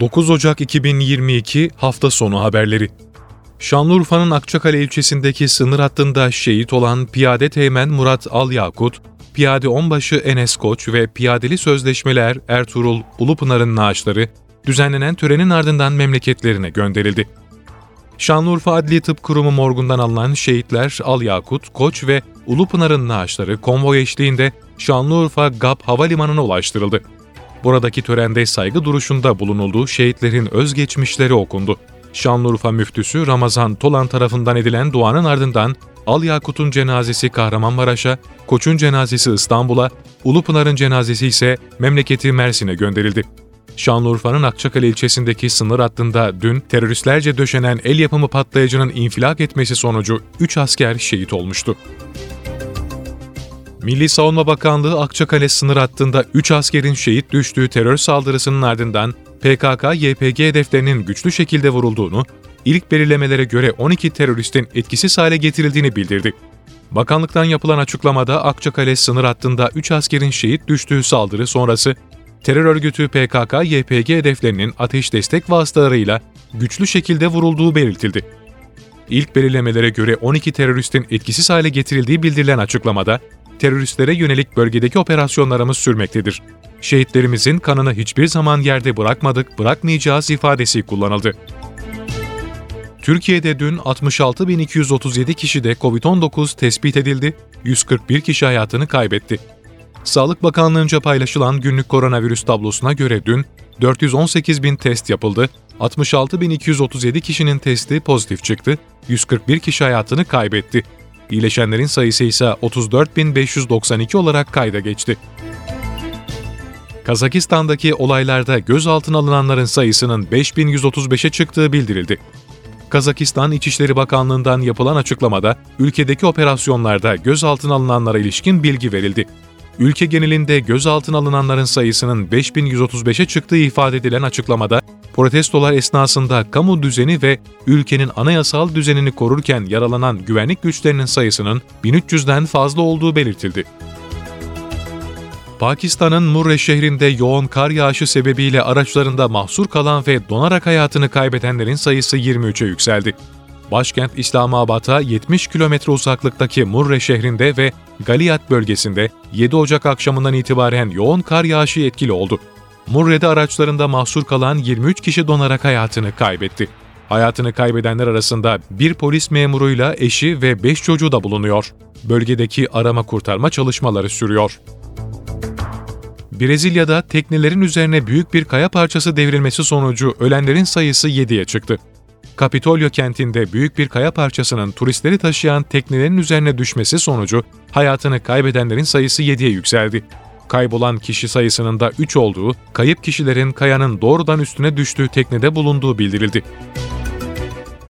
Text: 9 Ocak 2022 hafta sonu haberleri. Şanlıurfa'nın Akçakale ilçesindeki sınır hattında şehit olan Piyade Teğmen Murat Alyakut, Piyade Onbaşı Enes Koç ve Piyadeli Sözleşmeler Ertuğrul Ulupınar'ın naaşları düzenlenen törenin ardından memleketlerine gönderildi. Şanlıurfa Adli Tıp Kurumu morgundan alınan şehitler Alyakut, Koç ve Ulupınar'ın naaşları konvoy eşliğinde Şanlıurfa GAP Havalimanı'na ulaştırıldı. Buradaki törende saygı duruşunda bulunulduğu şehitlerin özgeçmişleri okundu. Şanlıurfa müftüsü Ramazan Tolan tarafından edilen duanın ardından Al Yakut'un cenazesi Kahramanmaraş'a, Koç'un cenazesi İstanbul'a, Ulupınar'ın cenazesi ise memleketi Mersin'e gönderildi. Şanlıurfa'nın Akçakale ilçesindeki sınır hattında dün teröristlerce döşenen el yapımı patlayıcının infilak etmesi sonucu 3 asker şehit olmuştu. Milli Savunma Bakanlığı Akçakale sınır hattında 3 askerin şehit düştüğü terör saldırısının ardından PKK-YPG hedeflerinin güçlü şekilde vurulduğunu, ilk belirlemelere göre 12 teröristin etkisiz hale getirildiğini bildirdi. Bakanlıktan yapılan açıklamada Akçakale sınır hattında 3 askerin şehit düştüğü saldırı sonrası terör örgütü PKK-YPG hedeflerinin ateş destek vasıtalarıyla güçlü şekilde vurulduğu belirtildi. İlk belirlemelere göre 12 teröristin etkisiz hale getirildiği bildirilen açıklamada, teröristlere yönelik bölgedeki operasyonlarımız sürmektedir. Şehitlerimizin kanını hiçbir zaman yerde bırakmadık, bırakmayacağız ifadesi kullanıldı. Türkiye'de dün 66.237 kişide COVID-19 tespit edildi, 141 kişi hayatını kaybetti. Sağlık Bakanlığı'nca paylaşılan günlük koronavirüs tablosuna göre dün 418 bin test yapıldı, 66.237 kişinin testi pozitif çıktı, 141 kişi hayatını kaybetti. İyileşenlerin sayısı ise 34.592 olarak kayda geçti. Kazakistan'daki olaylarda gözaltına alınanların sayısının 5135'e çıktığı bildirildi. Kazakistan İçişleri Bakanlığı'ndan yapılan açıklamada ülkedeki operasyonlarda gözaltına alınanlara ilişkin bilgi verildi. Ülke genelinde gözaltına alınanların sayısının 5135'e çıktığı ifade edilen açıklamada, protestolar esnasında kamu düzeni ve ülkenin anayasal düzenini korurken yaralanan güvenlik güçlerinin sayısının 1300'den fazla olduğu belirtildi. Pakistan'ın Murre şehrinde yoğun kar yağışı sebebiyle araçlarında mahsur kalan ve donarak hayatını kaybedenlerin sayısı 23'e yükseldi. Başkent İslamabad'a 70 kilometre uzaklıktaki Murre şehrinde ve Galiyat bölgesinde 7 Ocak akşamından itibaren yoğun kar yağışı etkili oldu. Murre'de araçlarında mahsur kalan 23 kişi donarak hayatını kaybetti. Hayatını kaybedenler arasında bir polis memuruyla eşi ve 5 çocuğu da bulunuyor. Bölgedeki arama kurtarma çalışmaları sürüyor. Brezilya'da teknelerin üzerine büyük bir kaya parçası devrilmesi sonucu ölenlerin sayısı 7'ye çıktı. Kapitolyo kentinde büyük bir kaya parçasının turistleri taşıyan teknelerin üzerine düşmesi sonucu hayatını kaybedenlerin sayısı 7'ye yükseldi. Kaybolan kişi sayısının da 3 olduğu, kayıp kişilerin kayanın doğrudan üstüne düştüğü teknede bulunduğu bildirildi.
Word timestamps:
9 0.00 0.30
Ocak 0.30 0.60
2022 0.60 1.70
hafta 1.76 2.10
sonu 2.10 2.40
haberleri. 2.40 2.88
Şanlıurfa'nın 3.58 4.30
Akçakale 4.30 4.82
ilçesindeki 4.82 5.48
sınır 5.48 5.78
hattında 5.78 6.30
şehit 6.30 6.72
olan 6.72 7.06
Piyade 7.06 7.48
Teğmen 7.48 7.88
Murat 7.88 8.26
Alyakut, 8.30 9.00
Piyade 9.34 9.68
Onbaşı 9.68 10.14
Enes 10.14 10.56
Koç 10.56 10.88
ve 10.88 11.06
Piyadeli 11.06 11.58
Sözleşmeler 11.58 12.38
Ertuğrul 12.48 13.00
Ulupınar'ın 13.18 13.76
naaşları 13.76 14.28
düzenlenen 14.66 15.14
törenin 15.14 15.50
ardından 15.50 15.92
memleketlerine 15.92 16.70
gönderildi. 16.70 17.28
Şanlıurfa 18.18 18.74
Adli 18.74 19.00
Tıp 19.00 19.22
Kurumu 19.22 19.50
morgundan 19.50 19.98
alınan 19.98 20.34
şehitler 20.34 20.98
Alyakut, 21.04 21.68
Koç 21.72 22.06
ve 22.06 22.22
Ulupınar'ın 22.46 23.08
naaşları 23.08 23.60
konvoy 23.60 24.00
eşliğinde 24.00 24.52
Şanlıurfa 24.78 25.48
GAP 25.48 25.82
Havalimanı'na 25.82 26.44
ulaştırıldı. 26.44 27.02
Buradaki 27.64 28.02
törende 28.02 28.46
saygı 28.46 28.84
duruşunda 28.84 29.38
bulunulduğu 29.38 29.86
şehitlerin 29.86 30.54
özgeçmişleri 30.54 31.34
okundu. 31.34 31.76
Şanlıurfa 32.12 32.72
müftüsü 32.72 33.26
Ramazan 33.26 33.74
Tolan 33.74 34.06
tarafından 34.06 34.56
edilen 34.56 34.92
duanın 34.92 35.24
ardından 35.24 35.76
Al 36.06 36.22
Yakut'un 36.22 36.70
cenazesi 36.70 37.28
Kahramanmaraş'a, 37.28 38.18
Koç'un 38.46 38.76
cenazesi 38.76 39.32
İstanbul'a, 39.32 39.90
Ulupınar'ın 40.24 40.76
cenazesi 40.76 41.26
ise 41.26 41.56
memleketi 41.78 42.32
Mersin'e 42.32 42.74
gönderildi. 42.74 43.22
Şanlıurfa'nın 43.76 44.42
Akçakale 44.42 44.88
ilçesindeki 44.88 45.50
sınır 45.50 45.78
hattında 45.78 46.40
dün 46.40 46.60
teröristlerce 46.60 47.38
döşenen 47.38 47.80
el 47.84 47.98
yapımı 47.98 48.28
patlayıcının 48.28 48.92
infilak 48.94 49.40
etmesi 49.40 49.76
sonucu 49.76 50.22
3 50.40 50.58
asker 50.58 50.98
şehit 50.98 51.32
olmuştu. 51.32 51.76
Milli 53.82 54.08
Savunma 54.08 54.46
Bakanlığı 54.46 55.00
Akçakale 55.00 55.48
sınır 55.48 55.76
hattında 55.76 56.24
3 56.34 56.50
askerin 56.50 56.94
şehit 56.94 57.32
düştüğü 57.32 57.68
terör 57.68 57.96
saldırısının 57.96 58.62
ardından 58.62 59.14
PKK-YPG 59.42 60.48
hedeflerinin 60.48 61.04
güçlü 61.04 61.32
şekilde 61.32 61.70
vurulduğunu, 61.70 62.24
ilk 62.64 62.92
belirlemelere 62.92 63.44
göre 63.44 63.70
12 63.70 64.10
teröristin 64.10 64.68
etkisiz 64.74 65.18
hale 65.18 65.36
getirildiğini 65.36 65.96
bildirdi. 65.96 66.32
Bakanlıktan 66.90 67.44
yapılan 67.44 67.78
açıklamada 67.78 68.44
Akçakale 68.44 68.96
sınır 68.96 69.24
hattında 69.24 69.70
3 69.74 69.90
askerin 69.90 70.30
şehit 70.30 70.68
düştüğü 70.68 71.02
saldırı 71.02 71.46
sonrası 71.46 71.94
terör 72.44 72.64
örgütü 72.64 73.04
PKK-YPG 73.04 74.16
hedeflerinin 74.16 74.74
ateş 74.78 75.12
destek 75.12 75.50
vasıtalarıyla 75.50 76.20
güçlü 76.54 76.86
şekilde 76.86 77.26
vurulduğu 77.26 77.74
belirtildi. 77.74 78.24
İlk 79.10 79.36
belirlemelere 79.36 79.88
göre 79.88 80.16
12 80.16 80.52
teröristin 80.52 81.06
etkisiz 81.10 81.50
hale 81.50 81.68
getirildiği 81.68 82.22
bildirilen 82.22 82.58
açıklamada, 82.58 83.20
teröristlere 83.62 84.14
yönelik 84.14 84.56
bölgedeki 84.56 84.98
operasyonlarımız 84.98 85.78
sürmektedir. 85.78 86.42
Şehitlerimizin 86.80 87.58
kanını 87.58 87.94
hiçbir 87.94 88.26
zaman 88.26 88.60
yerde 88.60 88.96
bırakmadık, 88.96 89.58
bırakmayacağız 89.58 90.30
ifadesi 90.30 90.82
kullanıldı. 90.82 91.32
Türkiye'de 93.02 93.58
dün 93.58 93.76
66.237 93.76 95.34
kişide 95.34 95.72
COVID-19 95.72 96.56
tespit 96.56 96.96
edildi, 96.96 97.36
141 97.64 98.20
kişi 98.20 98.46
hayatını 98.46 98.86
kaybetti. 98.86 99.38
Sağlık 100.04 100.42
Bakanlığı'nca 100.42 101.00
paylaşılan 101.00 101.60
günlük 101.60 101.88
koronavirüs 101.88 102.42
tablosuna 102.42 102.92
göre 102.92 103.24
dün 103.24 103.44
418 103.80 104.62
bin 104.62 104.76
test 104.76 105.10
yapıldı, 105.10 105.48
66.237 105.80 107.20
kişinin 107.20 107.58
testi 107.58 108.00
pozitif 108.00 108.44
çıktı, 108.44 108.78
141 109.08 109.58
kişi 109.58 109.84
hayatını 109.84 110.24
kaybetti. 110.24 110.82
İyileşenlerin 111.32 111.86
sayısı 111.86 112.24
ise 112.24 112.44
34.592 112.44 114.16
olarak 114.16 114.52
kayda 114.52 114.80
geçti. 114.80 115.16
Kazakistan'daki 117.04 117.94
olaylarda 117.94 118.58
gözaltına 118.58 119.18
alınanların 119.18 119.64
sayısının 119.64 120.24
5135'e 120.24 121.30
çıktığı 121.30 121.72
bildirildi. 121.72 122.18
Kazakistan 122.88 123.52
İçişleri 123.52 123.96
Bakanlığı'ndan 123.96 124.60
yapılan 124.60 124.96
açıklamada 124.96 125.56
ülkedeki 125.78 126.26
operasyonlarda 126.26 127.16
gözaltına 127.16 127.74
alınanlara 127.74 128.18
ilişkin 128.18 128.62
bilgi 128.62 128.92
verildi. 128.92 129.26
Ülke 129.78 130.06
genelinde 130.06 130.60
gözaltına 130.60 131.18
alınanların 131.18 131.64
sayısının 131.64 132.26
5135'e 132.26 133.26
çıktığı 133.26 133.56
ifade 133.56 133.96
edilen 133.96 134.22
açıklamada, 134.22 134.80
protestolar 135.12 135.72
esnasında 135.72 136.50
kamu 136.50 136.82
düzeni 136.82 137.22
ve 137.22 137.38
ülkenin 137.66 138.10
anayasal 138.16 138.74
düzenini 138.74 139.12
korurken 139.12 139.66
yaralanan 139.68 140.18
güvenlik 140.18 140.62
güçlerinin 140.62 141.04
sayısının 141.04 141.62
1300'den 141.84 142.46
fazla 142.46 142.82
olduğu 142.82 143.16
belirtildi. 143.16 143.64
Pakistan'ın 145.58 146.22
Murre 146.22 146.58
şehrinde 146.58 147.06
yoğun 147.06 147.46
kar 147.46 147.70
yağışı 147.70 148.06
sebebiyle 148.06 148.62
araçlarında 148.62 149.28
mahsur 149.28 149.66
kalan 149.66 150.06
ve 150.06 150.28
donarak 150.28 150.66
hayatını 150.66 151.08
kaybedenlerin 151.08 151.74
sayısı 151.74 152.16
23'e 152.16 152.66
yükseldi. 152.66 153.14
Başkent 153.72 154.12
İslamabad'a 154.16 155.00
70 155.00 155.46
kilometre 155.46 155.92
uzaklıktaki 155.92 156.64
Murre 156.64 157.00
şehrinde 157.00 157.56
ve 157.56 157.72
Galiyat 158.06 158.50
bölgesinde 158.50 159.08
7 159.32 159.56
Ocak 159.56 159.86
akşamından 159.86 160.34
itibaren 160.34 160.90
yoğun 160.90 161.20
kar 161.20 161.44
yağışı 161.44 161.80
etkili 161.80 162.12
oldu. 162.12 162.40
Murre'de 162.86 163.26
araçlarında 163.26 163.88
mahsur 163.88 164.24
kalan 164.24 164.58
23 164.58 165.00
kişi 165.00 165.28
donarak 165.28 165.64
hayatını 165.64 166.16
kaybetti. 166.16 166.68
Hayatını 167.08 167.52
kaybedenler 167.52 168.06
arasında 168.06 168.58
bir 168.70 168.94
polis 168.94 169.30
memuruyla 169.30 169.94
eşi 169.98 170.42
ve 170.42 170.62
5 170.62 170.82
çocuğu 170.82 171.12
da 171.12 171.22
bulunuyor. 171.22 171.74
Bölgedeki 172.04 172.72
arama 172.72 173.02
kurtarma 173.02 173.50
çalışmaları 173.50 174.08
sürüyor. 174.08 174.60
Brezilya'da 176.32 177.02
teknelerin 177.02 177.60
üzerine 177.60 178.06
büyük 178.06 178.34
bir 178.34 178.44
kaya 178.44 178.68
parçası 178.68 179.16
devrilmesi 179.16 179.64
sonucu 179.64 180.14
ölenlerin 180.20 180.64
sayısı 180.64 181.08
7'ye 181.08 181.44
çıktı. 181.44 181.78
Kapitolyo 182.36 182.90
kentinde 182.90 183.52
büyük 183.52 183.78
bir 183.78 183.88
kaya 183.88 184.10
parçasının 184.10 184.70
turistleri 184.70 185.18
taşıyan 185.18 185.62
teknelerin 185.62 186.18
üzerine 186.18 186.58
düşmesi 186.58 186.98
sonucu 186.98 187.42
hayatını 187.70 188.22
kaybedenlerin 188.22 188.82
sayısı 188.82 189.22
7'ye 189.22 189.50
yükseldi. 189.50 190.04
Kaybolan 190.52 190.98
kişi 190.98 191.28
sayısının 191.28 191.80
da 191.80 191.90
3 191.98 192.16
olduğu, 192.16 192.54
kayıp 192.72 193.04
kişilerin 193.04 193.52
kayanın 193.52 194.00
doğrudan 194.00 194.40
üstüne 194.40 194.76
düştüğü 194.76 195.08
teknede 195.08 195.54
bulunduğu 195.54 195.98
bildirildi. 195.98 196.42